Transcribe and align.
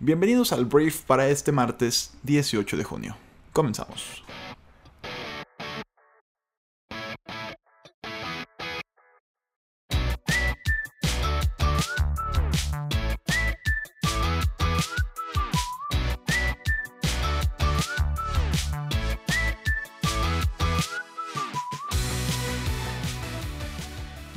Bienvenidos 0.00 0.52
al 0.52 0.64
brief 0.64 1.02
para 1.02 1.28
este 1.28 1.52
martes 1.52 2.12
18 2.24 2.76
de 2.76 2.82
junio. 2.82 3.16
Comenzamos. 3.52 4.24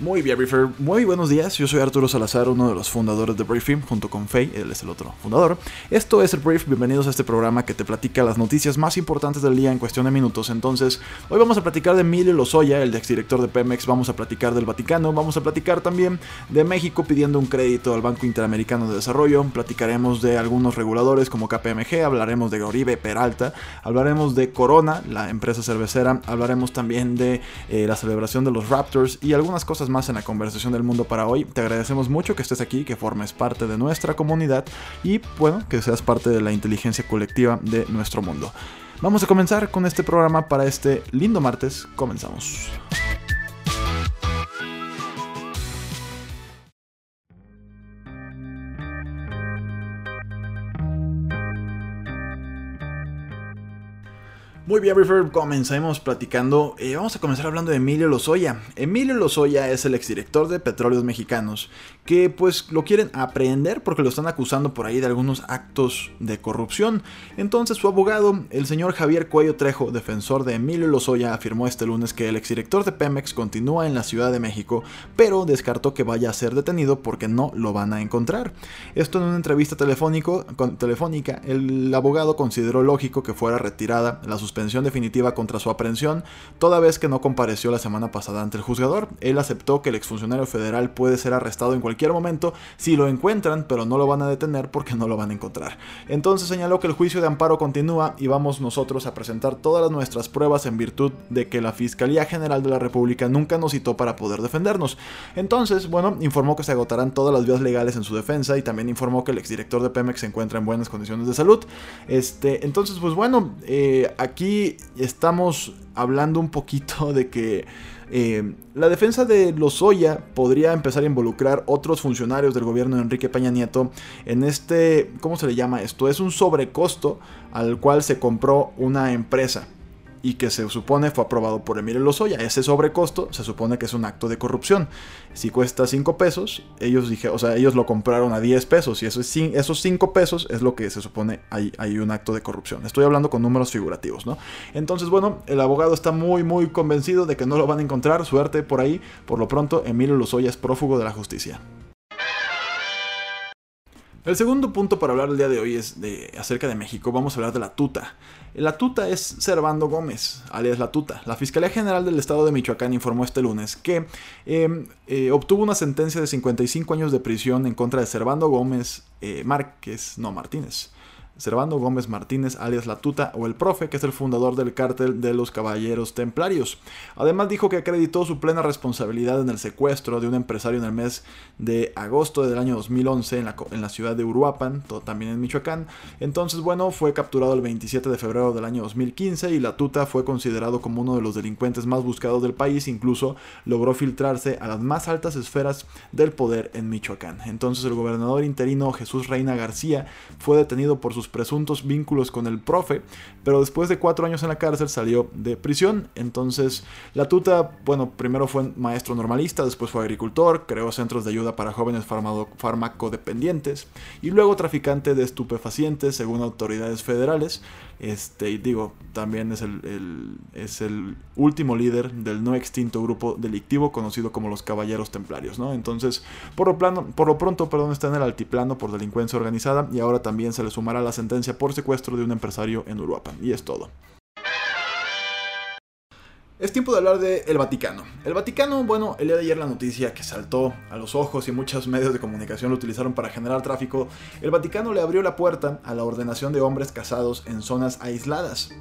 Muy 0.07 0.21
bien, 0.21 0.37
Briefer. 0.37 0.69
Muy 0.79 1.03
buenos 1.03 1.27
días. 1.27 1.57
Yo 1.57 1.67
soy 1.67 1.81
Arturo 1.81 2.07
Salazar, 2.07 2.47
uno 2.47 2.69
de 2.69 2.73
los 2.73 2.89
fundadores 2.89 3.35
de 3.35 3.43
Briefing, 3.43 3.81
junto 3.81 4.09
con 4.09 4.29
Faye, 4.29 4.53
él 4.55 4.71
es 4.71 4.81
el 4.81 4.87
otro 4.87 5.13
fundador. 5.21 5.57
Esto 5.91 6.23
es 6.23 6.33
el 6.33 6.39
Brief. 6.39 6.65
Bienvenidos 6.65 7.07
a 7.07 7.09
este 7.09 7.25
programa 7.25 7.65
que 7.65 7.73
te 7.73 7.83
platica 7.83 8.23
las 8.23 8.37
noticias 8.37 8.77
más 8.77 8.95
importantes 8.95 9.41
del 9.41 9.57
día 9.57 9.69
en 9.69 9.79
cuestión 9.79 10.05
de 10.05 10.11
minutos. 10.11 10.49
Entonces, 10.49 11.01
hoy 11.27 11.37
vamos 11.37 11.57
a 11.57 11.61
platicar 11.61 11.95
de 11.95 12.01
Emilio 12.01 12.31
Lozoya, 12.31 12.81
el 12.81 12.95
exdirector 12.95 13.41
de 13.41 13.49
Pemex. 13.49 13.85
Vamos 13.85 14.07
a 14.07 14.15
platicar 14.15 14.53
del 14.53 14.63
Vaticano. 14.63 15.11
Vamos 15.11 15.35
a 15.35 15.43
platicar 15.43 15.81
también 15.81 16.21
de 16.47 16.63
México 16.63 17.03
pidiendo 17.03 17.37
un 17.37 17.47
crédito 17.47 17.93
al 17.93 18.01
Banco 18.01 18.25
Interamericano 18.25 18.87
de 18.87 18.95
Desarrollo. 18.95 19.43
Platicaremos 19.43 20.21
de 20.21 20.37
algunos 20.37 20.75
reguladores 20.75 21.29
como 21.29 21.49
KPMG. 21.49 22.05
Hablaremos 22.05 22.49
de 22.49 22.63
Oribe 22.63 22.95
Peralta. 22.95 23.53
Hablaremos 23.83 24.35
de 24.35 24.53
Corona, 24.53 25.03
la 25.09 25.29
empresa 25.29 25.61
cervecera. 25.61 26.21
Hablaremos 26.27 26.71
también 26.71 27.17
de 27.17 27.41
eh, 27.67 27.87
la 27.87 27.97
celebración 27.97 28.45
de 28.45 28.51
los 28.51 28.69
Raptors 28.69 29.19
y 29.21 29.33
algunas 29.33 29.65
cosas 29.65 29.89
más 29.89 29.96
en 29.97 30.15
la 30.15 30.21
conversación 30.21 30.73
del 30.73 30.83
mundo 30.83 31.05
para 31.05 31.25
hoy. 31.25 31.43
Te 31.43 31.61
agradecemos 31.61 32.07
mucho 32.07 32.35
que 32.35 32.43
estés 32.43 32.61
aquí, 32.61 32.85
que 32.85 32.95
formes 32.95 33.33
parte 33.33 33.65
de 33.65 33.77
nuestra 33.77 34.13
comunidad 34.15 34.63
y 35.03 35.19
bueno, 35.39 35.63
que 35.67 35.81
seas 35.81 36.03
parte 36.03 36.29
de 36.29 36.39
la 36.39 36.51
inteligencia 36.51 37.05
colectiva 37.07 37.59
de 37.63 37.85
nuestro 37.89 38.21
mundo. 38.21 38.51
Vamos 39.01 39.23
a 39.23 39.27
comenzar 39.27 39.69
con 39.71 39.85
este 39.85 40.03
programa 40.03 40.47
para 40.47 40.65
este 40.65 41.03
lindo 41.11 41.41
martes. 41.41 41.87
Comenzamos. 41.95 42.69
Muy 54.67 54.81
bien, 54.81 54.97
River, 54.97 55.31
comencemos 55.31 56.01
platicando. 56.01 56.75
Eh, 56.77 56.97
vamos 56.97 57.15
a 57.15 57.19
comenzar 57.19 57.45
hablando 57.45 57.71
de 57.71 57.77
Emilio 57.77 58.09
Lozoya. 58.09 58.59
Emilio 58.75 59.13
Lozoya 59.13 59.71
es 59.71 59.85
el 59.85 59.95
exdirector 59.95 60.49
de 60.49 60.59
Petróleos 60.59 61.05
Mexicanos, 61.05 61.69
que 62.03 62.29
pues 62.29 62.69
lo 62.69 62.83
quieren 62.83 63.09
aprender 63.13 63.81
porque 63.81 64.03
lo 64.03 64.09
están 64.09 64.27
acusando 64.27 64.73
por 64.73 64.85
ahí 64.85 64.99
de 64.99 65.05
algunos 65.05 65.43
actos 65.47 66.11
de 66.19 66.41
corrupción. 66.41 67.01
Entonces 67.37 67.77
su 67.77 67.87
abogado, 67.87 68.43
el 68.49 68.65
señor 68.65 68.91
Javier 68.91 69.29
Cuello 69.29 69.55
Trejo, 69.55 69.91
defensor 69.91 70.43
de 70.43 70.55
Emilio 70.55 70.87
Lozoya, 70.87 71.33
afirmó 71.33 71.65
este 71.65 71.85
lunes 71.85 72.13
que 72.13 72.27
el 72.27 72.35
exdirector 72.35 72.83
de 72.83 72.91
Pemex 72.91 73.33
continúa 73.33 73.87
en 73.87 73.93
la 73.93 74.03
Ciudad 74.03 74.33
de 74.33 74.41
México, 74.41 74.83
pero 75.15 75.45
descartó 75.45 75.93
que 75.93 76.03
vaya 76.03 76.29
a 76.29 76.33
ser 76.33 76.53
detenido 76.53 76.99
porque 76.99 77.29
no 77.29 77.53
lo 77.55 77.71
van 77.71 77.93
a 77.93 78.01
encontrar. 78.01 78.51
Esto 78.95 79.19
en 79.19 79.27
una 79.27 79.37
entrevista 79.37 79.77
telefónico, 79.77 80.45
con, 80.57 80.75
telefónica, 80.75 81.41
el 81.45 81.93
abogado 81.95 82.35
consideró 82.35 82.83
lógico 82.83 83.23
que 83.23 83.33
fuera 83.33 83.57
retirada 83.57 84.19
la 84.25 84.37
suspensión 84.37 84.56
definitiva 84.57 85.33
contra 85.33 85.59
su 85.59 85.69
aprehensión, 85.69 86.23
toda 86.59 86.79
vez 86.79 86.99
que 86.99 87.07
no 87.07 87.21
compareció 87.21 87.71
la 87.71 87.79
semana 87.79 88.11
pasada 88.11 88.41
ante 88.41 88.57
el 88.57 88.63
juzgador. 88.63 89.07
Él 89.21 89.37
aceptó 89.37 89.81
que 89.81 89.89
el 89.89 89.95
exfuncionario 89.95 90.45
federal 90.45 90.89
puede 90.91 91.17
ser 91.17 91.33
arrestado 91.33 91.73
en 91.73 91.81
cualquier 91.81 92.11
momento 92.11 92.53
si 92.77 92.95
lo 92.95 93.07
encuentran, 93.07 93.65
pero 93.67 93.85
no 93.85 93.97
lo 93.97 94.07
van 94.07 94.21
a 94.21 94.27
detener 94.27 94.71
porque 94.71 94.95
no 94.95 95.07
lo 95.07 95.15
van 95.15 95.31
a 95.31 95.33
encontrar. 95.33 95.77
Entonces 96.07 96.47
señaló 96.47 96.79
que 96.79 96.87
el 96.87 96.93
juicio 96.93 97.21
de 97.21 97.27
amparo 97.27 97.57
continúa 97.57 98.15
y 98.17 98.27
vamos 98.27 98.59
nosotros 98.61 99.05
a 99.05 99.13
presentar 99.13 99.55
todas 99.55 99.91
nuestras 99.91 100.29
pruebas 100.29 100.65
en 100.65 100.77
virtud 100.77 101.11
de 101.29 101.47
que 101.47 101.61
la 101.61 101.71
Fiscalía 101.71 102.25
General 102.25 102.63
de 102.63 102.69
la 102.69 102.79
República 102.79 103.29
nunca 103.29 103.57
nos 103.57 103.71
citó 103.71 103.95
para 103.95 104.15
poder 104.15 104.41
defendernos. 104.41 104.97
Entonces, 105.35 105.89
bueno, 105.89 106.17
informó 106.21 106.55
que 106.55 106.63
se 106.63 106.71
agotarán 106.71 107.13
todas 107.13 107.33
las 107.33 107.45
vías 107.45 107.61
legales 107.61 107.95
en 107.95 108.03
su 108.03 108.15
defensa 108.15 108.57
y 108.57 108.61
también 108.61 108.89
informó 108.89 109.23
que 109.23 109.31
el 109.31 109.37
exdirector 109.37 109.81
de 109.81 109.89
Pemex 109.89 110.21
se 110.21 110.25
encuentra 110.25 110.59
en 110.59 110.65
buenas 110.65 110.89
condiciones 110.89 111.27
de 111.27 111.33
salud. 111.33 111.63
Este, 112.07 112.65
entonces, 112.65 112.97
pues 112.99 113.13
bueno, 113.13 113.55
eh, 113.63 114.13
aquí 114.17 114.46
estamos 114.97 115.73
hablando 115.95 116.39
un 116.39 116.49
poquito 116.49 117.13
de 117.13 117.29
que 117.29 117.65
eh, 118.09 118.55
la 118.73 118.87
defensa 118.87 119.25
de 119.25 119.51
Lozoya 119.51 120.19
podría 120.33 120.71
empezar 120.71 121.03
a 121.03 121.05
involucrar 121.05 121.63
otros 121.65 122.01
funcionarios 122.01 122.53
del 122.53 122.63
gobierno 122.63 122.95
de 122.95 123.01
Enrique 123.01 123.27
Peña 123.27 123.51
Nieto 123.51 123.91
en 124.25 124.43
este, 124.43 125.11
¿cómo 125.19 125.35
se 125.35 125.47
le 125.47 125.55
llama 125.55 125.81
esto? 125.81 126.07
Es 126.07 126.19
un 126.19 126.31
sobrecosto 126.31 127.19
al 127.51 127.79
cual 127.79 128.03
se 128.03 128.19
compró 128.19 128.71
una 128.77 129.11
empresa 129.11 129.67
y 130.21 130.35
que 130.35 130.49
se 130.49 130.67
supone 130.69 131.11
fue 131.11 131.23
aprobado 131.23 131.63
por 131.63 131.77
Emilio 131.77 132.01
Lozoya. 132.01 132.37
Ese 132.37 132.63
sobrecosto 132.63 133.27
se 133.31 133.43
supone 133.43 133.77
que 133.77 133.85
es 133.85 133.93
un 133.93 134.05
acto 134.05 134.27
de 134.27 134.37
corrupción. 134.37 134.87
Si 135.33 135.49
cuesta 135.49 135.87
5 135.87 136.17
pesos, 136.17 136.63
ellos 136.79 137.09
dije, 137.09 137.29
o 137.29 137.37
sea, 137.37 137.55
ellos 137.55 137.75
lo 137.75 137.85
compraron 137.85 138.33
a 138.33 138.39
10 138.39 138.65
pesos 138.65 139.03
y 139.03 139.05
esos 139.05 139.79
5 139.79 140.13
pesos 140.13 140.47
es 140.49 140.61
lo 140.61 140.75
que 140.75 140.89
se 140.89 141.01
supone 141.01 141.39
hay, 141.49 141.71
hay 141.77 141.99
un 141.99 142.11
acto 142.11 142.33
de 142.33 142.41
corrupción. 142.41 142.85
Estoy 142.85 143.05
hablando 143.05 143.29
con 143.29 143.41
números 143.41 143.71
figurativos, 143.71 144.25
¿no? 144.25 144.37
Entonces, 144.73 145.09
bueno, 145.09 145.39
el 145.47 145.61
abogado 145.61 145.93
está 145.93 146.11
muy, 146.11 146.43
muy 146.43 146.67
convencido 146.67 147.25
de 147.25 147.37
que 147.37 147.45
no 147.45 147.57
lo 147.57 147.67
van 147.67 147.79
a 147.79 147.81
encontrar. 147.81 148.25
Suerte 148.25 148.63
por 148.63 148.81
ahí. 148.81 149.01
Por 149.25 149.39
lo 149.39 149.47
pronto, 149.47 149.83
Emilio 149.85 150.15
Lozoya 150.15 150.49
es 150.49 150.57
prófugo 150.57 150.97
de 150.97 151.05
la 151.05 151.11
justicia. 151.11 151.59
El 154.27 154.35
segundo 154.35 154.73
punto 154.73 154.99
para 154.99 155.13
hablar 155.13 155.29
el 155.29 155.37
día 155.37 155.47
de 155.47 155.57
hoy 155.57 155.75
es 155.75 156.01
de, 156.01 156.33
acerca 156.37 156.67
de 156.67 156.75
México. 156.75 157.13
Vamos 157.13 157.33
a 157.33 157.35
hablar 157.37 157.53
de 157.53 157.59
la 157.59 157.75
tuta. 157.75 158.15
La 158.55 158.77
tuta 158.77 159.07
es 159.07 159.21
Servando 159.21 159.87
Gómez, 159.87 160.43
alias 160.51 160.79
la 160.79 160.91
tuta. 160.91 161.21
La 161.25 161.37
Fiscalía 161.37 161.69
General 161.69 162.03
del 162.03 162.19
Estado 162.19 162.45
de 162.45 162.51
Michoacán 162.51 162.91
informó 162.93 163.23
este 163.23 163.41
lunes 163.41 163.77
que 163.77 164.05
em, 164.45 164.87
eh, 165.07 165.31
obtuvo 165.31 165.63
una 165.63 165.75
sentencia 165.75 166.19
de 166.19 166.27
55 166.27 166.93
años 166.93 167.13
de 167.13 167.21
prisión 167.21 167.65
en 167.67 167.73
contra 167.73 168.01
de 168.01 168.05
Servando 168.05 168.49
Gómez 168.49 169.03
eh, 169.21 169.43
Márquez, 169.45 170.17
no 170.17 170.33
Martínez 170.33 170.89
Servando 171.37 171.77
Gómez 171.77 172.09
Martínez, 172.09 172.55
alias 172.57 172.85
La 172.87 172.97
Tuta, 172.97 173.31
o 173.35 173.45
el 173.45 173.55
Profe, 173.55 173.89
que 173.89 173.97
es 173.97 174.03
el 174.03 174.11
fundador 174.11 174.55
del 174.55 174.73
cártel 174.73 175.21
de 175.21 175.33
los 175.33 175.51
Caballeros 175.51 176.13
Templarios. 176.13 176.77
Además 177.15 177.49
dijo 177.49 177.69
que 177.69 177.77
acreditó 177.77 178.25
su 178.25 178.39
plena 178.39 178.61
responsabilidad 178.61 179.41
en 179.41 179.49
el 179.49 179.59
secuestro 179.59 180.19
de 180.19 180.27
un 180.27 180.35
empresario 180.35 180.79
en 180.79 180.85
el 180.85 180.91
mes 180.91 181.23
de 181.57 181.93
agosto 181.95 182.47
del 182.47 182.57
año 182.57 182.75
2011 182.75 183.39
en 183.71 183.81
la, 183.81 183.89
ciudad 183.89 184.15
de 184.15 184.23
Uruapan, 184.23 184.83
también 185.03 185.31
en 185.31 185.41
Michoacán. 185.41 185.87
Entonces, 186.19 186.59
bueno, 186.59 186.91
fue 186.91 187.13
capturado 187.13 187.53
el 187.53 187.61
27 187.61 188.09
de 188.09 188.17
febrero 188.17 188.53
del 188.53 188.65
año 188.65 188.83
2015 188.83 189.51
y 189.51 189.59
La 189.59 189.77
Tuta 189.77 190.05
fue 190.05 190.25
considerado 190.25 190.81
como 190.81 191.01
uno 191.01 191.15
de 191.15 191.21
los 191.21 191.35
delincuentes 191.35 191.85
más 191.85 192.03
buscados 192.03 192.41
del 192.41 192.53
país, 192.53 192.87
incluso 192.87 193.35
logró 193.65 193.93
filtrarse 193.93 194.57
a 194.59 194.67
las 194.67 194.79
más 194.79 195.07
altas 195.07 195.35
esferas 195.35 195.85
del 196.11 196.31
poder 196.31 196.71
en 196.73 196.89
Michoacán. 196.89 197.39
Entonces 197.45 197.85
el 197.85 197.93
gobernador 197.93 198.43
interino 198.43 198.91
Jesús 198.91 199.27
Reina 199.27 199.55
García 199.55 200.07
fue 200.39 200.57
detenido 200.57 200.99
por 200.99 201.13
sus 201.13 201.26
presuntos 201.27 201.85
vínculos 201.85 202.31
con 202.31 202.47
el 202.47 202.59
profe, 202.59 203.01
pero 203.43 203.59
después 203.59 203.89
de 203.89 203.99
cuatro 203.99 204.25
años 204.25 204.43
en 204.43 204.49
la 204.49 204.57
cárcel 204.57 204.89
salió 204.89 205.29
de 205.33 205.57
prisión. 205.57 206.09
Entonces, 206.15 206.83
la 207.13 207.27
tuta, 207.27 207.77
bueno, 207.85 208.11
primero 208.11 208.47
fue 208.47 208.71
maestro 208.75 209.15
normalista, 209.15 209.65
después 209.65 209.91
fue 209.91 210.01
agricultor, 210.01 210.65
creó 210.67 210.91
centros 210.91 211.25
de 211.25 211.31
ayuda 211.31 211.55
para 211.55 211.71
jóvenes 211.71 212.05
farmacodependientes 212.05 213.87
y 214.21 214.31
luego 214.31 214.55
traficante 214.55 215.15
de 215.15 215.23
estupefacientes, 215.23 216.15
según 216.15 216.41
autoridades 216.41 217.03
federales. 217.03 217.61
Este, 217.99 218.51
y 218.51 218.57
digo, 218.57 218.93
también 219.13 219.51
es 219.51 219.61
el, 219.61 220.37
es 220.53 220.81
el 220.81 221.15
último 221.35 221.75
líder 221.75 222.11
del 222.11 222.43
no 222.43 222.53
extinto 222.53 223.01
grupo 223.01 223.35
delictivo 223.37 223.91
conocido 223.91 224.31
como 224.31 224.49
los 224.49 224.61
Caballeros 224.61 225.09
Templarios, 225.09 225.57
¿no? 225.57 225.73
Entonces, 225.73 226.23
por 226.55 226.67
lo, 226.67 226.77
plano, 226.77 227.07
por 227.15 227.27
lo 227.27 227.37
pronto, 227.37 227.69
perdón, 227.69 227.91
está 227.91 228.07
en 228.07 228.15
el 228.15 228.21
altiplano 228.21 228.77
por 228.77 228.91
delincuencia 228.91 229.37
organizada 229.37 229.89
y 229.91 229.99
ahora 229.99 230.21
también 230.21 230.53
se 230.53 230.63
le 230.63 230.69
sumará 230.69 231.01
la 231.01 231.11
sentencia 231.11 231.57
por 231.57 231.73
secuestro 231.73 232.17
de 232.17 232.23
un 232.23 232.31
empresario 232.31 232.83
en 232.87 232.99
Uruapan. 232.99 233.35
Y 233.41 233.51
es 233.51 233.63
todo. 233.63 233.89
Es 236.59 236.73
tiempo 236.73 236.91
de 236.91 236.97
hablar 236.97 237.19
de 237.19 237.43
el 237.47 237.59
Vaticano. 237.59 238.03
El 238.25 238.33
Vaticano, 238.33 238.83
bueno, 238.83 239.15
el 239.19 239.27
día 239.27 239.35
de 239.35 239.43
ayer 239.43 239.57
la 239.59 239.67
noticia 239.67 240.15
que 240.15 240.23
saltó 240.23 240.73
a 240.89 240.97
los 240.97 241.13
ojos 241.13 241.47
y 241.47 241.51
muchos 241.51 241.87
medios 241.87 242.13
de 242.13 242.19
comunicación 242.19 242.71
lo 242.71 242.77
utilizaron 242.77 243.13
para 243.13 243.29
generar 243.29 243.61
tráfico, 243.61 244.07
el 244.41 244.49
Vaticano 244.49 244.91
le 244.91 245.01
abrió 245.01 245.21
la 245.21 245.35
puerta 245.35 245.79
a 245.83 245.93
la 245.93 246.03
ordenación 246.03 246.53
de 246.53 246.61
hombres 246.61 246.91
casados 246.91 247.43
en 247.45 247.61
zonas 247.61 247.99
aisladas. 248.01 248.71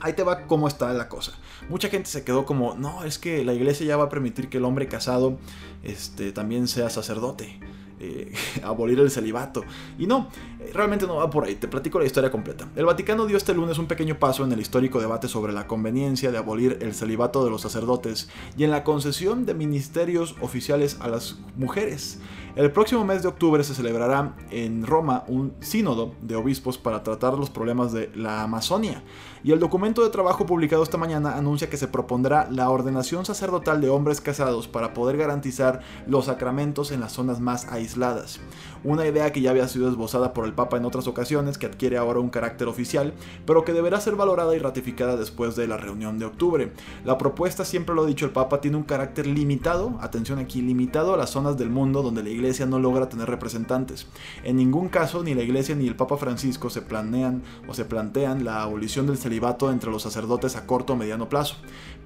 Ahí 0.00 0.14
te 0.14 0.24
va 0.24 0.48
cómo 0.48 0.66
está 0.66 0.92
la 0.94 1.08
cosa. 1.08 1.34
Mucha 1.68 1.90
gente 1.90 2.10
se 2.10 2.24
quedó 2.24 2.44
como, 2.44 2.74
no, 2.74 3.04
es 3.04 3.20
que 3.20 3.44
la 3.44 3.54
iglesia 3.54 3.86
ya 3.86 3.96
va 3.96 4.06
a 4.06 4.08
permitir 4.08 4.48
que 4.48 4.58
el 4.58 4.64
hombre 4.64 4.88
casado 4.88 5.38
este, 5.84 6.32
también 6.32 6.66
sea 6.66 6.90
sacerdote. 6.90 7.60
Eh, 8.04 8.32
abolir 8.62 9.00
el 9.00 9.10
celibato. 9.10 9.62
Y 9.98 10.06
no, 10.06 10.28
eh, 10.60 10.70
realmente 10.72 11.06
no 11.06 11.16
va 11.16 11.30
por 11.30 11.44
ahí, 11.44 11.54
te 11.54 11.68
platico 11.68 11.98
la 11.98 12.04
historia 12.04 12.30
completa. 12.30 12.68
El 12.76 12.84
Vaticano 12.84 13.26
dio 13.26 13.36
este 13.36 13.54
lunes 13.54 13.78
un 13.78 13.86
pequeño 13.86 14.18
paso 14.18 14.44
en 14.44 14.52
el 14.52 14.60
histórico 14.60 15.00
debate 15.00 15.28
sobre 15.28 15.52
la 15.52 15.66
conveniencia 15.66 16.30
de 16.30 16.38
abolir 16.38 16.78
el 16.82 16.94
celibato 16.94 17.44
de 17.44 17.50
los 17.50 17.62
sacerdotes 17.62 18.28
y 18.56 18.64
en 18.64 18.70
la 18.70 18.84
concesión 18.84 19.46
de 19.46 19.54
ministerios 19.54 20.34
oficiales 20.40 20.98
a 21.00 21.08
las 21.08 21.38
mujeres. 21.56 22.18
El 22.56 22.70
próximo 22.70 23.04
mes 23.04 23.22
de 23.22 23.28
octubre 23.28 23.64
se 23.64 23.74
celebrará 23.74 24.36
en 24.50 24.86
Roma 24.86 25.24
un 25.26 25.54
sínodo 25.58 26.14
de 26.22 26.36
obispos 26.36 26.78
para 26.78 27.02
tratar 27.02 27.36
los 27.36 27.50
problemas 27.50 27.92
de 27.92 28.12
la 28.14 28.44
Amazonia. 28.44 29.02
Y 29.42 29.50
el 29.50 29.58
documento 29.58 30.04
de 30.04 30.10
trabajo 30.10 30.46
publicado 30.46 30.84
esta 30.84 30.96
mañana 30.96 31.36
anuncia 31.36 31.68
que 31.68 31.76
se 31.76 31.88
propondrá 31.88 32.48
la 32.50 32.70
ordenación 32.70 33.24
sacerdotal 33.24 33.80
de 33.80 33.88
hombres 33.88 34.20
casados 34.20 34.68
para 34.68 34.94
poder 34.94 35.16
garantizar 35.16 35.80
los 36.06 36.26
sacramentos 36.26 36.92
en 36.92 37.00
las 37.00 37.12
zonas 37.12 37.40
más 37.40 37.66
aisladas. 37.66 37.93
Una 38.84 39.06
idea 39.06 39.32
que 39.32 39.40
ya 39.40 39.50
había 39.50 39.68
sido 39.68 39.88
esbozada 39.88 40.34
por 40.34 40.44
el 40.44 40.52
Papa 40.52 40.76
en 40.76 40.84
otras 40.84 41.06
ocasiones, 41.06 41.56
que 41.56 41.66
adquiere 41.66 41.96
ahora 41.96 42.20
un 42.20 42.28
carácter 42.28 42.68
oficial, 42.68 43.14
pero 43.46 43.64
que 43.64 43.72
deberá 43.72 44.00
ser 44.00 44.14
valorada 44.14 44.54
y 44.54 44.58
ratificada 44.58 45.16
después 45.16 45.56
de 45.56 45.66
la 45.66 45.76
reunión 45.76 46.18
de 46.18 46.26
octubre. 46.26 46.72
La 47.04 47.16
propuesta, 47.16 47.64
siempre 47.64 47.94
lo 47.94 48.02
ha 48.02 48.06
dicho 48.06 48.26
el 48.26 48.32
Papa, 48.32 48.60
tiene 48.60 48.76
un 48.76 48.82
carácter 48.82 49.26
limitado, 49.26 49.98
atención 50.00 50.38
aquí, 50.38 50.60
limitado 50.60 51.14
a 51.14 51.16
las 51.16 51.30
zonas 51.30 51.56
del 51.56 51.70
mundo 51.70 52.02
donde 52.02 52.22
la 52.22 52.30
Iglesia 52.30 52.66
no 52.66 52.78
logra 52.78 53.08
tener 53.08 53.28
representantes. 53.28 54.06
En 54.42 54.56
ningún 54.56 54.88
caso 54.88 55.22
ni 55.22 55.34
la 55.34 55.42
Iglesia 55.42 55.74
ni 55.74 55.86
el 55.86 55.96
Papa 55.96 56.16
Francisco 56.16 56.68
se 56.68 56.82
planean 56.82 57.42
o 57.68 57.74
se 57.74 57.84
plantean 57.84 58.44
la 58.44 58.62
abolición 58.62 59.06
del 59.06 59.18
celibato 59.18 59.70
entre 59.70 59.90
los 59.90 60.02
sacerdotes 60.02 60.56
a 60.56 60.66
corto 60.66 60.92
o 60.92 60.96
mediano 60.96 61.28
plazo, 61.28 61.56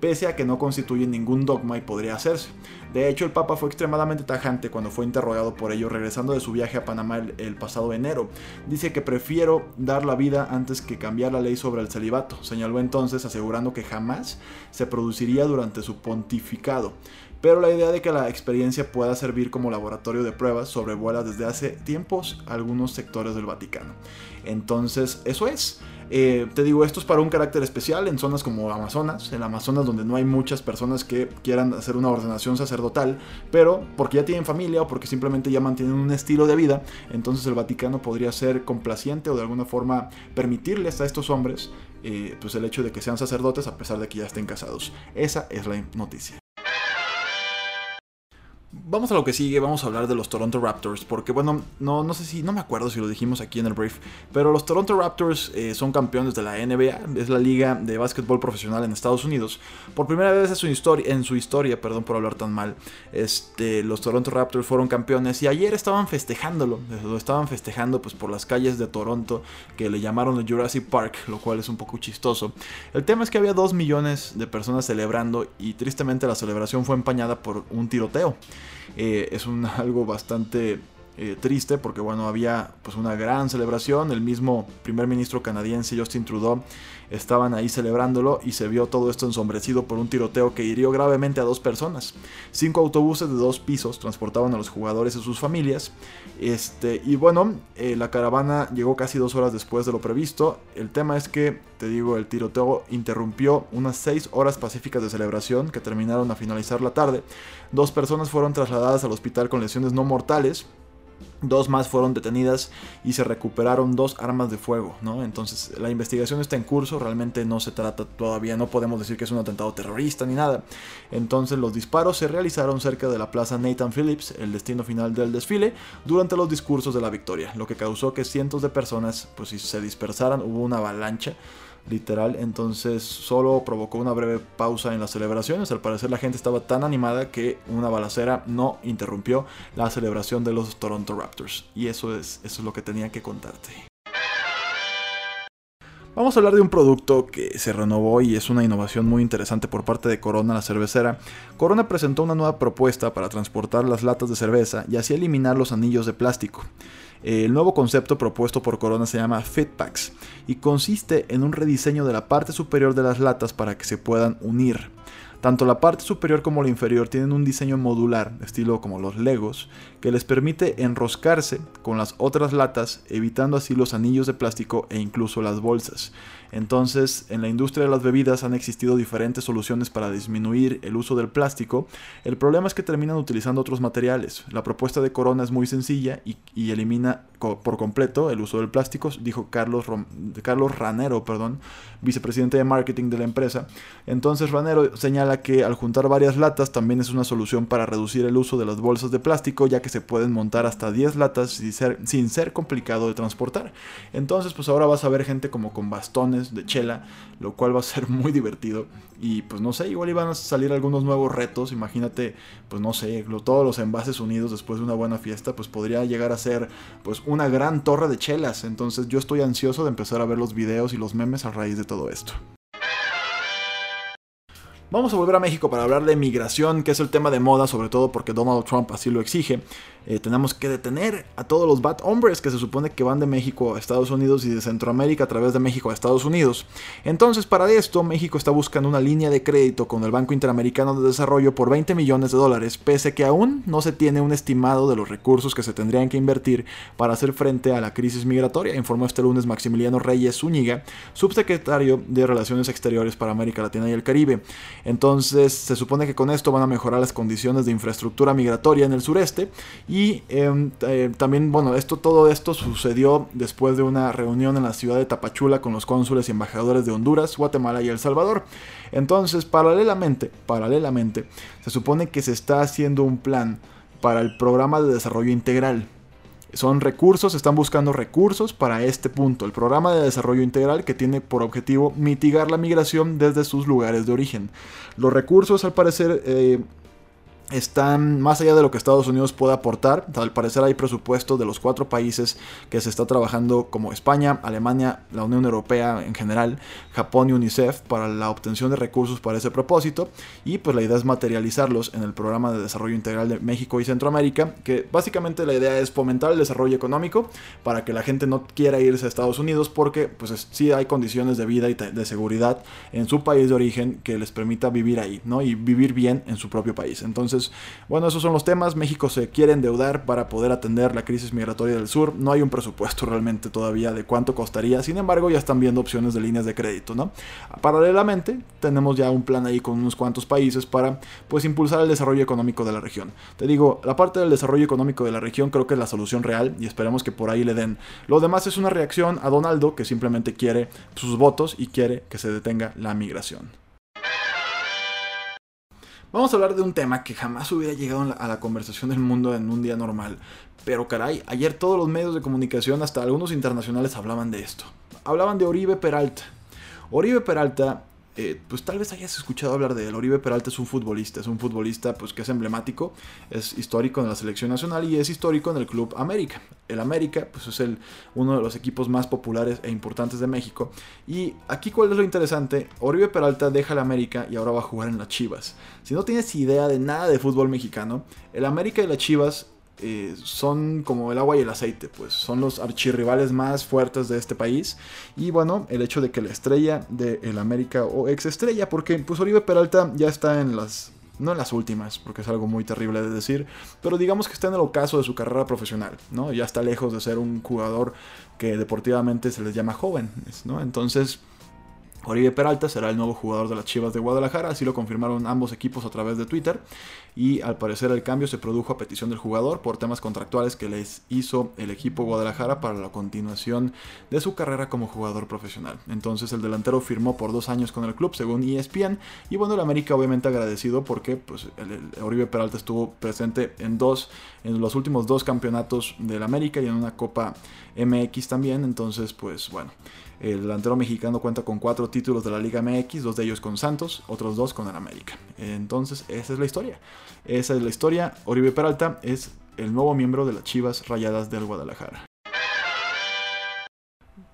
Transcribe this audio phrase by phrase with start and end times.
[0.00, 2.50] pese a que no constituyen ningún dogma y podría hacerse.
[2.92, 6.52] De hecho, el Papa fue extremadamente tajante cuando fue interrogado por ello regresando de su
[6.52, 8.28] viaje a Panamá el, pasado enero.
[8.66, 12.42] Dice que prefiero dar la vida antes que cambiar la ley sobre el celibato.
[12.42, 14.38] Señaló entonces asegurando que jamás
[14.70, 16.92] se produciría durante su pontificado
[17.40, 21.44] pero la idea de que la experiencia pueda servir como laboratorio de pruebas sobrevuela desde
[21.44, 23.94] hace tiempos algunos sectores del Vaticano.
[24.44, 25.80] Entonces, eso es.
[26.10, 29.84] Eh, te digo, esto es para un carácter especial en zonas como Amazonas, en Amazonas
[29.84, 33.18] donde no hay muchas personas que quieran hacer una ordenación sacerdotal,
[33.50, 37.46] pero porque ya tienen familia o porque simplemente ya mantienen un estilo de vida, entonces
[37.46, 41.70] el Vaticano podría ser complaciente o de alguna forma permitirles a estos hombres
[42.02, 44.92] eh, pues el hecho de que sean sacerdotes a pesar de que ya estén casados.
[45.14, 46.38] Esa es la noticia.
[48.70, 52.04] Vamos a lo que sigue, vamos a hablar de los Toronto Raptors, porque bueno, no,
[52.04, 53.96] no sé si, no me acuerdo si lo dijimos aquí en el brief,
[54.30, 58.40] pero los Toronto Raptors eh, son campeones de la NBA, es la liga de básquetbol
[58.40, 59.58] profesional en Estados Unidos.
[59.94, 62.76] Por primera vez en su historia, en su historia perdón por hablar tan mal,
[63.10, 68.30] este, los Toronto Raptors fueron campeones y ayer estaban festejándolo, lo estaban festejando pues por
[68.30, 69.42] las calles de Toronto,
[69.78, 72.52] que le llamaron el Jurassic Park, lo cual es un poco chistoso.
[72.92, 76.96] El tema es que había 2 millones de personas celebrando y tristemente la celebración fue
[76.96, 78.36] empañada por un tiroteo.
[78.96, 80.80] Eh, es un, algo bastante
[81.18, 86.24] eh, triste porque bueno, había pues una gran celebración, el mismo primer ministro canadiense Justin
[86.24, 86.62] Trudeau
[87.10, 91.40] estaban ahí celebrándolo y se vio todo esto ensombrecido por un tiroteo que hirió gravemente
[91.40, 92.14] a dos personas.
[92.52, 95.92] Cinco autobuses de dos pisos transportaban a los jugadores y sus familias.
[96.40, 100.60] Este, y bueno, eh, la caravana llegó casi dos horas después de lo previsto.
[100.74, 105.70] El tema es que, te digo, el tiroteo interrumpió unas seis horas pacíficas de celebración
[105.70, 107.22] que terminaron a finalizar la tarde.
[107.72, 110.66] Dos personas fueron trasladadas al hospital con lesiones no mortales
[111.40, 112.72] Dos más fueron detenidas
[113.04, 115.22] y se recuperaron dos armas de fuego, ¿no?
[115.22, 119.22] Entonces la investigación está en curso, realmente no se trata todavía, no podemos decir que
[119.22, 120.64] es un atentado terrorista ni nada.
[121.12, 125.30] Entonces los disparos se realizaron cerca de la plaza Nathan Phillips, el destino final del
[125.30, 125.74] desfile,
[126.04, 129.80] durante los discursos de la victoria, lo que causó que cientos de personas pues se
[129.80, 131.34] dispersaran, hubo una avalancha
[131.88, 132.36] literal.
[132.38, 135.70] Entonces solo provocó una breve pausa en las celebraciones.
[135.72, 139.46] Al parecer la gente estaba tan animada que una balacera no interrumpió
[139.76, 141.64] la celebración de los Toronto Raptors.
[141.74, 143.88] Y eso es, eso es lo que tenía que contarte.
[146.18, 149.68] Vamos a hablar de un producto que se renovó y es una innovación muy interesante
[149.68, 151.20] por parte de Corona, la cervecera.
[151.56, 155.70] Corona presentó una nueva propuesta para transportar las latas de cerveza y así eliminar los
[155.70, 156.64] anillos de plástico.
[157.28, 160.14] El nuevo concepto propuesto por Corona se llama Fitpacks
[160.46, 163.98] y consiste en un rediseño de la parte superior de las latas para que se
[163.98, 164.90] puedan unir.
[165.42, 169.68] Tanto la parte superior como la inferior tienen un diseño modular, estilo como los Legos,
[170.00, 174.98] que les permite enroscarse con las otras latas, evitando así los anillos de plástico e
[174.98, 176.14] incluso las bolsas.
[176.52, 181.14] Entonces, en la industria de las bebidas han existido diferentes soluciones para disminuir el uso
[181.16, 181.86] del plástico.
[182.24, 184.44] El problema es que terminan utilizando otros materiales.
[184.50, 186.36] La propuesta de Corona es muy sencilla y,
[186.70, 189.86] elimina por completo el uso del plástico, dijo Carlos,
[190.42, 191.60] Carlos Ranero, perdón,
[192.02, 193.68] vicepresidente de marketing de la empresa.
[194.06, 198.36] Entonces Ranero señala que al juntar varias latas también es una solución para reducir el
[198.36, 201.98] uso de las bolsas de plástico, ya que se pueden montar hasta 10 latas ser,
[202.04, 203.72] sin ser complicado de transportar.
[204.12, 207.06] Entonces, pues ahora vas a ver gente como con bastones de chela,
[207.40, 208.86] lo cual va a ser muy divertido.
[209.20, 211.72] Y pues no sé, igual iban a salir algunos nuevos retos.
[211.72, 212.36] Imagínate,
[212.68, 216.32] pues no sé, todos los envases unidos después de una buena fiesta, pues podría llegar
[216.32, 216.68] a ser
[217.02, 218.64] pues una gran torre de chelas.
[218.64, 221.76] Entonces yo estoy ansioso de empezar a ver los videos y los memes a raíz
[221.76, 222.34] de todo esto.
[224.90, 227.66] Vamos a volver a México para hablar de migración, que es el tema de moda,
[227.66, 229.60] sobre todo porque Donald Trump así lo exige.
[230.06, 233.26] Eh, tenemos que detener a todos los bad hombres que se supone que van de
[233.26, 236.64] México a Estados Unidos y de Centroamérica a través de México a Estados Unidos.
[237.04, 241.06] Entonces, para esto, México está buscando una línea de crédito con el Banco Interamericano de
[241.06, 244.96] Desarrollo por 20 millones de dólares, pese que aún no se tiene un estimado de
[244.96, 246.64] los recursos que se tendrían que invertir
[246.96, 252.26] para hacer frente a la crisis migratoria, informó este lunes Maximiliano Reyes Zúñiga, subsecretario de
[252.26, 254.40] Relaciones Exteriores para América Latina y el Caribe.
[254.88, 258.94] Entonces, se supone que con esto van a mejorar las condiciones de infraestructura migratoria en
[258.94, 259.50] el sureste
[259.86, 264.72] y em, eh, también, bueno, esto, todo esto sucedió después de una reunión en la
[264.72, 268.44] ciudad de Tapachula con los cónsules y embajadores de Honduras, Guatemala y El Salvador.
[268.90, 271.26] Entonces, paralelamente, paralelamente,
[271.62, 273.58] se supone que se está haciendo un plan
[274.00, 275.86] para el programa de desarrollo integral
[276.52, 281.20] son recursos, están buscando recursos para este punto, el programa de desarrollo integral que tiene
[281.20, 284.50] por objetivo mitigar la migración desde sus lugares de origen.
[284.96, 286.60] Los recursos al parecer eh,
[287.50, 290.06] están más allá de lo que Estados Unidos puede aportar.
[290.16, 292.38] Al parecer hay presupuestos de los cuatro países
[292.68, 296.58] que se está trabajando como España, Alemania, la Unión Europea en general,
[296.92, 300.10] Japón y UNICEF para la obtención de recursos para ese propósito.
[300.44, 303.84] Y pues la idea es materializarlos en el programa de desarrollo integral de México y
[303.84, 307.30] Centroamérica, que básicamente la idea es fomentar el desarrollo económico
[307.62, 311.38] para que la gente no quiera irse a Estados Unidos porque pues sí hay condiciones
[311.38, 312.62] de vida y de seguridad
[312.92, 315.40] en su país de origen que les permita vivir ahí, ¿no?
[315.40, 317.02] Y vivir bien en su propio país.
[317.02, 317.37] Entonces
[317.88, 318.76] bueno, esos son los temas.
[318.76, 322.14] México se quiere endeudar para poder atender la crisis migratoria del sur.
[322.14, 324.82] No hay un presupuesto realmente todavía de cuánto costaría.
[324.82, 327.12] Sin embargo, ya están viendo opciones de líneas de crédito, ¿no?
[327.60, 332.22] Paralelamente, tenemos ya un plan ahí con unos cuantos países para pues impulsar el desarrollo
[332.22, 333.12] económico de la región.
[333.36, 336.22] Te digo, la parte del desarrollo económico de la región creo que es la solución
[336.22, 337.78] real y esperemos que por ahí le den.
[338.06, 342.18] Lo demás es una reacción a Donaldo que simplemente quiere sus votos y quiere que
[342.18, 343.67] se detenga la migración.
[346.10, 349.34] Vamos a hablar de un tema que jamás hubiera llegado a la conversación del mundo
[349.34, 350.16] en un día normal.
[350.64, 354.64] Pero caray, ayer todos los medios de comunicación, hasta algunos internacionales, hablaban de esto.
[355.04, 356.22] Hablaban de Oribe Peralta.
[356.90, 357.84] Oribe Peralta
[358.20, 359.94] eh, pues tal vez hayas escuchado hablar de él.
[359.94, 362.92] Oribe Peralta es un futbolista, es un futbolista pues que es emblemático,
[363.30, 366.42] es histórico en la selección nacional y es histórico en el Club América.
[366.66, 367.78] El América pues es el,
[368.16, 370.72] uno de los equipos más populares e importantes de México.
[371.06, 374.62] Y aquí cuál es lo interesante, Oribe Peralta deja el América y ahora va a
[374.62, 375.54] jugar en las Chivas.
[375.84, 379.46] Si no tienes idea de nada de fútbol mexicano, el América y las Chivas
[379.80, 384.18] eh, son como el agua y el aceite, pues son los archirrivales más fuertes de
[384.18, 384.76] este país.
[385.16, 388.98] Y bueno, el hecho de que la estrella de el América o ex estrella, porque
[388.98, 392.64] pues Oribe Peralta ya está en las no en las últimas, porque es algo muy
[392.64, 393.46] terrible de decir,
[393.82, 396.32] pero digamos que está en el ocaso de su carrera profesional, ¿no?
[396.32, 397.92] Ya está lejos de ser un jugador
[398.38, 400.10] que deportivamente se les llama joven,
[400.44, 400.60] ¿no?
[400.60, 401.18] Entonces,
[402.04, 405.52] Oribe Peralta será el nuevo jugador de las Chivas de Guadalajara, así lo confirmaron ambos
[405.52, 406.60] equipos a través de Twitter
[407.16, 410.68] y al parecer el cambio se produjo a petición del jugador por temas contractuales que
[410.68, 413.72] les hizo el equipo Guadalajara para la continuación
[414.10, 415.78] de su carrera como jugador profesional.
[415.88, 418.98] Entonces el delantero firmó por dos años con el club según ESPN
[419.30, 421.48] y bueno el América obviamente agradecido porque pues
[422.00, 424.10] Oribe Peralta estuvo presente en dos
[424.44, 427.34] en los últimos dos campeonatos del América y en una Copa
[427.76, 429.70] MX también entonces pues bueno
[430.20, 433.56] el delantero mexicano cuenta con cuatro títulos de la Liga MX, dos de ellos con
[433.56, 435.16] Santos, otros dos con el América.
[435.38, 436.80] Entonces, esa es la historia.
[437.24, 438.14] Esa es la historia.
[438.24, 442.07] Oribe Peralta es el nuevo miembro de las Chivas Rayadas del Guadalajara.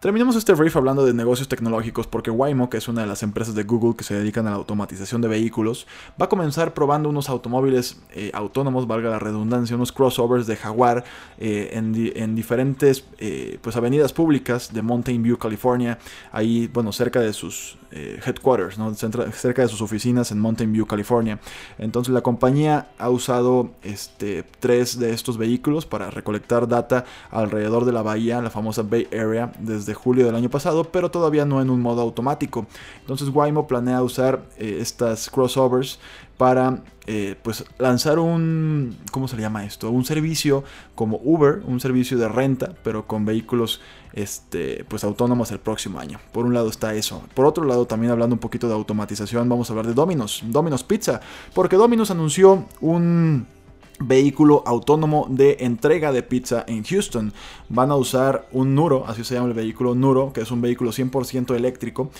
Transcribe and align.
Terminamos 0.04 0.36
este 0.36 0.52
brief 0.52 0.76
hablando 0.76 1.06
de 1.06 1.14
negocios 1.14 1.48
tecnológicos 1.48 2.06
porque 2.06 2.30
Waymo, 2.30 2.68
que 2.68 2.76
es 2.76 2.88
una 2.88 3.00
de 3.00 3.06
las 3.06 3.22
empresas 3.22 3.54
de 3.54 3.62
Google 3.62 3.96
que 3.96 4.04
se 4.04 4.14
dedican 4.14 4.46
a 4.46 4.50
la 4.50 4.56
automatización 4.56 5.22
de 5.22 5.28
vehículos, 5.28 5.86
va 6.20 6.26
a 6.26 6.28
comenzar 6.28 6.74
probando 6.74 7.08
unos 7.08 7.30
automóviles 7.30 8.02
eh, 8.10 8.30
autónomos, 8.34 8.86
valga 8.86 9.08
la 9.08 9.18
redundancia, 9.18 9.74
unos 9.76 9.92
crossovers 9.92 10.46
de 10.46 10.56
Jaguar 10.56 11.04
eh, 11.38 11.70
en, 11.72 12.34
diferentes 12.34 13.06
eh, 13.16 13.58
pues 13.62 13.76
avenidas 13.76 14.12
públicas 14.12 14.74
de 14.74 14.82
Mountain 14.82 15.22
View, 15.22 15.38
California, 15.38 15.98
ahí, 16.32 16.68
bueno, 16.70 16.92
cerca 16.92 17.20
de 17.20 17.32
sus 17.32 17.78
headquarters, 17.94 18.78
¿no? 18.78 18.94
cerca 18.94 19.62
de 19.62 19.68
sus 19.68 19.80
oficinas 19.80 20.30
en 20.32 20.40
Mountain 20.40 20.72
View, 20.72 20.86
California. 20.86 21.38
Entonces 21.78 22.12
la 22.12 22.22
compañía 22.22 22.88
ha 22.98 23.10
usado 23.10 23.70
este, 23.82 24.44
tres 24.60 24.98
de 24.98 25.12
estos 25.12 25.38
vehículos 25.38 25.86
para 25.86 26.10
recolectar 26.10 26.68
data 26.68 27.04
alrededor 27.30 27.84
de 27.84 27.92
la 27.92 28.02
bahía, 28.02 28.40
la 28.42 28.50
famosa 28.50 28.82
Bay 28.82 29.08
Area, 29.12 29.52
desde 29.58 29.94
julio 29.94 30.26
del 30.26 30.34
año 30.34 30.50
pasado, 30.50 30.84
pero 30.84 31.10
todavía 31.10 31.44
no 31.44 31.62
en 31.62 31.70
un 31.70 31.80
modo 31.80 32.02
automático. 32.02 32.66
Entonces 33.00 33.28
Waymo 33.28 33.66
planea 33.66 34.02
usar 34.02 34.42
eh, 34.58 34.78
estas 34.80 35.30
crossovers 35.30 35.98
para 36.36 36.82
eh, 37.06 37.36
pues 37.42 37.64
lanzar 37.78 38.18
un 38.18 38.96
¿cómo 39.10 39.28
se 39.28 39.36
llama 39.36 39.64
esto? 39.64 39.90
un 39.90 40.04
servicio 40.04 40.64
como 40.94 41.20
Uber, 41.22 41.62
un 41.66 41.80
servicio 41.80 42.18
de 42.18 42.28
renta, 42.28 42.74
pero 42.82 43.06
con 43.06 43.24
vehículos 43.24 43.80
este, 44.14 44.84
pues 44.88 45.04
autónomos 45.04 45.50
el 45.50 45.58
próximo 45.58 45.98
año. 45.98 46.18
Por 46.32 46.46
un 46.46 46.54
lado 46.54 46.68
está 46.68 46.94
eso. 46.94 47.22
Por 47.34 47.46
otro 47.46 47.64
lado, 47.64 47.86
también 47.86 48.12
hablando 48.12 48.34
un 48.34 48.40
poquito 48.40 48.68
de 48.68 48.74
automatización, 48.74 49.48
vamos 49.48 49.68
a 49.68 49.72
hablar 49.72 49.86
de 49.86 49.94
Domino's, 49.94 50.42
Domino's 50.46 50.84
Pizza, 50.84 51.20
porque 51.52 51.76
Domino's 51.76 52.10
anunció 52.10 52.64
un 52.80 53.46
vehículo 53.98 54.62
autónomo 54.66 55.26
de 55.30 55.58
entrega 55.60 56.12
de 56.12 56.22
pizza 56.22 56.64
en 56.66 56.84
Houston. 56.84 57.32
Van 57.68 57.90
a 57.90 57.96
usar 57.96 58.48
un 58.52 58.74
Nuro, 58.74 59.04
así 59.06 59.24
se 59.24 59.34
llama 59.34 59.48
el 59.48 59.54
vehículo 59.54 59.94
Nuro, 59.94 60.32
que 60.32 60.40
es 60.40 60.50
un 60.50 60.60
vehículo 60.60 60.90
100% 60.90 61.54
eléctrico, 61.54 62.10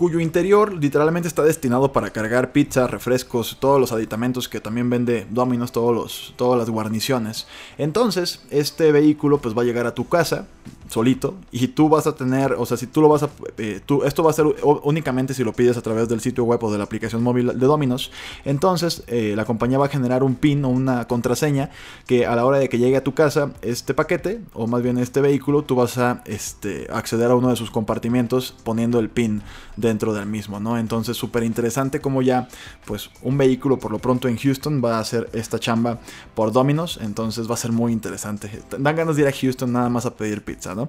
cuyo 0.00 0.18
interior 0.18 0.72
literalmente 0.72 1.28
está 1.28 1.42
destinado 1.42 1.92
para 1.92 2.08
cargar 2.08 2.52
pizza, 2.52 2.86
refrescos, 2.86 3.58
todos 3.60 3.78
los 3.78 3.92
aditamentos 3.92 4.48
que 4.48 4.58
también 4.58 4.88
vende 4.88 5.26
Domino's, 5.28 5.72
todos 5.72 5.94
los, 5.94 6.32
todas 6.36 6.58
las 6.58 6.70
guarniciones. 6.70 7.46
Entonces, 7.76 8.40
este 8.48 8.92
vehículo 8.92 9.42
pues 9.42 9.54
va 9.54 9.60
a 9.60 9.66
llegar 9.66 9.86
a 9.86 9.94
tu 9.94 10.08
casa, 10.08 10.46
solito 10.90 11.36
y 11.52 11.68
tú 11.68 11.88
vas 11.88 12.06
a 12.08 12.16
tener, 12.16 12.54
o 12.54 12.66
sea, 12.66 12.76
si 12.76 12.88
tú 12.88 13.00
lo 13.00 13.08
vas 13.08 13.22
a, 13.22 13.30
eh, 13.58 13.80
esto 14.04 14.22
va 14.22 14.30
a 14.30 14.34
ser 14.34 14.44
únicamente 14.82 15.34
si 15.34 15.44
lo 15.44 15.52
pides 15.52 15.76
a 15.76 15.82
través 15.82 16.08
del 16.08 16.20
sitio 16.20 16.44
web 16.44 16.62
o 16.64 16.72
de 16.72 16.78
la 16.78 16.84
aplicación 16.84 17.22
móvil 17.22 17.46
de 17.58 17.66
Dominos, 17.66 18.10
entonces 18.44 19.04
eh, 19.06 19.34
la 19.36 19.44
compañía 19.44 19.78
va 19.78 19.86
a 19.86 19.88
generar 19.88 20.24
un 20.24 20.34
PIN 20.34 20.64
o 20.64 20.68
una 20.68 21.06
contraseña 21.06 21.70
que 22.06 22.26
a 22.26 22.34
la 22.34 22.44
hora 22.44 22.58
de 22.58 22.68
que 22.68 22.78
llegue 22.78 22.96
a 22.96 23.04
tu 23.04 23.14
casa 23.14 23.52
este 23.62 23.94
paquete, 23.94 24.40
o 24.52 24.66
más 24.66 24.82
bien 24.82 24.98
este 24.98 25.20
vehículo, 25.20 25.62
tú 25.62 25.76
vas 25.76 25.96
a 25.98 26.22
este, 26.26 26.88
acceder 26.92 27.30
a 27.30 27.36
uno 27.36 27.50
de 27.50 27.56
sus 27.56 27.70
compartimientos 27.70 28.56
poniendo 28.64 28.98
el 28.98 29.10
PIN 29.10 29.42
dentro 29.76 30.12
del 30.12 30.26
mismo, 30.26 30.58
¿no? 30.58 30.76
Entonces 30.76 31.16
súper 31.16 31.44
interesante 31.44 32.00
como 32.00 32.20
ya, 32.20 32.48
pues 32.84 33.10
un 33.22 33.38
vehículo 33.38 33.78
por 33.78 33.92
lo 33.92 34.00
pronto 34.00 34.26
en 34.26 34.36
Houston 34.36 34.82
va 34.84 34.96
a 34.96 35.00
hacer 35.00 35.30
esta 35.32 35.60
chamba 35.60 36.00
por 36.34 36.50
Dominos, 36.50 36.98
entonces 37.00 37.48
va 37.48 37.54
a 37.54 37.58
ser 37.58 37.70
muy 37.70 37.92
interesante. 37.92 38.50
Dan 38.76 38.96
ganas 38.96 39.14
de 39.14 39.22
ir 39.22 39.28
a 39.28 39.32
Houston 39.32 39.72
nada 39.72 39.88
más 39.88 40.06
a 40.06 40.14
pedir 40.14 40.42
pizza, 40.42 40.74
¿no? 40.74 40.79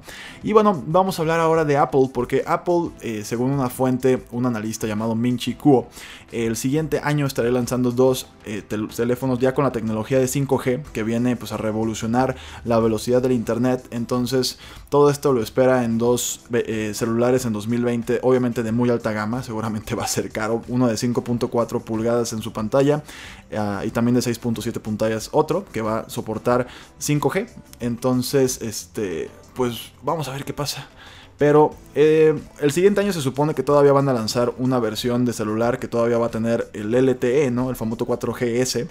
Y 0.43 0.53
bueno, 0.53 0.81
vamos 0.87 1.17
a 1.17 1.21
hablar 1.21 1.39
ahora 1.39 1.65
de 1.65 1.77
Apple, 1.77 2.09
porque 2.13 2.43
Apple, 2.45 2.91
eh, 3.01 3.23
según 3.25 3.51
una 3.51 3.69
fuente, 3.69 4.23
un 4.31 4.45
analista 4.45 4.87
llamado 4.87 5.15
Minchi 5.15 5.55
Kuo, 5.55 5.87
el 6.31 6.55
siguiente 6.55 7.01
año 7.03 7.25
estaré 7.25 7.51
lanzando 7.51 7.91
dos 7.91 8.27
eh, 8.45 8.61
teléfonos 8.61 9.39
ya 9.39 9.53
con 9.53 9.65
la 9.65 9.71
tecnología 9.71 10.19
de 10.19 10.25
5G, 10.25 10.83
que 10.93 11.03
viene 11.03 11.35
pues 11.35 11.51
a 11.51 11.57
revolucionar 11.57 12.35
la 12.63 12.79
velocidad 12.79 13.21
del 13.21 13.33
Internet. 13.33 13.85
Entonces, 13.91 14.57
todo 14.89 15.09
esto 15.09 15.33
lo 15.33 15.41
espera 15.41 15.83
en 15.83 15.97
dos 15.97 16.41
eh, 16.53 16.91
celulares 16.93 17.45
en 17.45 17.53
2020, 17.53 18.19
obviamente 18.23 18.63
de 18.63 18.71
muy 18.71 18.89
alta 18.89 19.11
gama, 19.11 19.43
seguramente 19.43 19.95
va 20.01 20.03
a 20.03 20.07
ser 20.07 20.31
caro. 20.31 20.61
Uno 20.67 20.87
de 20.87 20.95
5.4 20.95 21.81
pulgadas 21.81 22.33
en 22.33 22.41
su 22.41 22.53
pantalla 22.53 23.03
ah, 23.55 23.83
y 23.85 23.91
también 23.91 24.15
de 24.15 24.21
6.7 24.21 24.79
pantallas 24.79 25.29
otro 25.31 25.65
que 25.71 25.81
va 25.81 25.99
a 25.99 26.09
soportar 26.09 26.67
5G. 26.99 27.47
Entonces, 27.79 28.61
este, 28.61 29.29
pues 29.53 29.91
vamos 30.01 30.27
a 30.27 30.31
ver 30.31 30.45
qué 30.45 30.53
pasa. 30.53 30.87
Pero 31.37 31.73
eh, 31.95 32.39
el 32.59 32.71
siguiente 32.71 33.01
año 33.01 33.13
se 33.13 33.21
supone 33.21 33.55
que 33.55 33.63
todavía 33.63 33.91
van 33.93 34.07
a 34.09 34.13
lanzar 34.13 34.53
una 34.59 34.79
versión 34.79 35.25
de 35.25 35.33
celular 35.33 35.79
que 35.79 35.87
todavía 35.87 36.19
va 36.19 36.27
a 36.27 36.31
tener 36.31 36.69
el 36.73 36.91
LTE, 36.91 37.49
¿no? 37.49 37.69
El 37.71 37.75
famoso 37.75 38.05
4GS. 38.05 38.87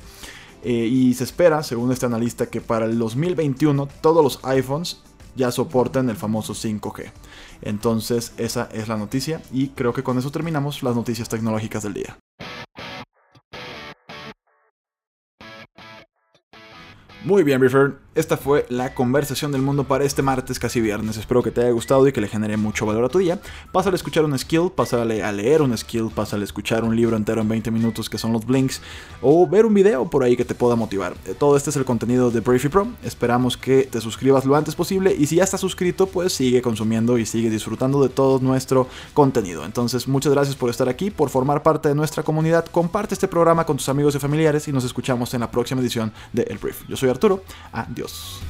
Eh, 0.62 0.72
y 0.72 1.14
se 1.14 1.24
espera, 1.24 1.62
según 1.62 1.92
este 1.92 2.06
analista, 2.06 2.46
que 2.46 2.60
para 2.60 2.86
el 2.86 2.98
2021 2.98 3.88
todos 4.00 4.22
los 4.22 4.40
iPhones 4.44 5.00
ya 5.36 5.50
soporten 5.52 6.10
el 6.10 6.16
famoso 6.16 6.54
5G. 6.54 7.12
Entonces 7.62 8.32
esa 8.36 8.68
es 8.72 8.88
la 8.88 8.96
noticia 8.96 9.40
y 9.52 9.68
creo 9.68 9.92
que 9.92 10.02
con 10.02 10.18
eso 10.18 10.30
terminamos 10.30 10.82
las 10.82 10.96
noticias 10.96 11.28
tecnológicas 11.28 11.82
del 11.82 11.94
día. 11.94 12.18
Muy 17.24 17.42
bien, 17.42 17.60
Refer. 17.60 17.98
Esta 18.16 18.36
fue 18.36 18.66
la 18.70 18.92
conversación 18.92 19.52
del 19.52 19.62
mundo 19.62 19.84
para 19.84 20.04
este 20.04 20.20
martes, 20.20 20.58
casi 20.58 20.80
viernes. 20.80 21.16
Espero 21.16 21.44
que 21.44 21.52
te 21.52 21.60
haya 21.60 21.70
gustado 21.70 22.08
y 22.08 22.12
que 22.12 22.20
le 22.20 22.26
genere 22.26 22.56
mucho 22.56 22.84
valor 22.84 23.04
a 23.04 23.08
tu 23.08 23.20
día. 23.20 23.38
Pásale 23.70 23.94
a 23.94 23.96
escuchar 23.96 24.24
un 24.24 24.36
skill, 24.36 24.72
pásale 24.74 25.22
a 25.22 25.30
leer 25.30 25.62
un 25.62 25.78
skill, 25.78 26.10
pásale 26.12 26.42
a 26.42 26.44
escuchar 26.44 26.82
un 26.82 26.96
libro 26.96 27.16
entero 27.16 27.40
en 27.40 27.48
20 27.48 27.70
minutos 27.70 28.10
que 28.10 28.18
son 28.18 28.32
los 28.32 28.44
blinks, 28.44 28.82
o 29.22 29.46
ver 29.46 29.64
un 29.64 29.74
video 29.74 30.10
por 30.10 30.24
ahí 30.24 30.36
que 30.36 30.44
te 30.44 30.56
pueda 30.56 30.74
motivar. 30.74 31.14
Eh, 31.24 31.34
todo 31.38 31.56
este 31.56 31.70
es 31.70 31.76
el 31.76 31.84
contenido 31.84 32.32
de 32.32 32.40
Briefy 32.40 32.68
Pro. 32.68 32.88
Esperamos 33.04 33.56
que 33.56 33.84
te 33.84 34.00
suscribas 34.00 34.44
lo 34.44 34.56
antes 34.56 34.74
posible 34.74 35.14
y 35.16 35.26
si 35.26 35.36
ya 35.36 35.44
estás 35.44 35.60
suscrito, 35.60 36.08
pues 36.08 36.32
sigue 36.32 36.60
consumiendo 36.62 37.16
y 37.16 37.24
sigue 37.26 37.48
disfrutando 37.48 38.02
de 38.02 38.08
todo 38.08 38.40
nuestro 38.40 38.88
contenido. 39.14 39.64
Entonces, 39.64 40.08
muchas 40.08 40.32
gracias 40.32 40.56
por 40.56 40.68
estar 40.68 40.88
aquí, 40.88 41.12
por 41.12 41.30
formar 41.30 41.62
parte 41.62 41.88
de 41.88 41.94
nuestra 41.94 42.24
comunidad. 42.24 42.64
Comparte 42.66 43.14
este 43.14 43.28
programa 43.28 43.64
con 43.64 43.76
tus 43.76 43.88
amigos 43.88 44.16
y 44.16 44.18
familiares 44.18 44.66
y 44.66 44.72
nos 44.72 44.82
escuchamos 44.82 45.32
en 45.32 45.40
la 45.42 45.50
próxima 45.52 45.80
edición 45.80 46.12
de 46.32 46.42
El 46.42 46.58
Brief. 46.58 46.82
Yo 46.88 46.96
Arturo. 47.10 47.42
Adiós. 47.72 48.40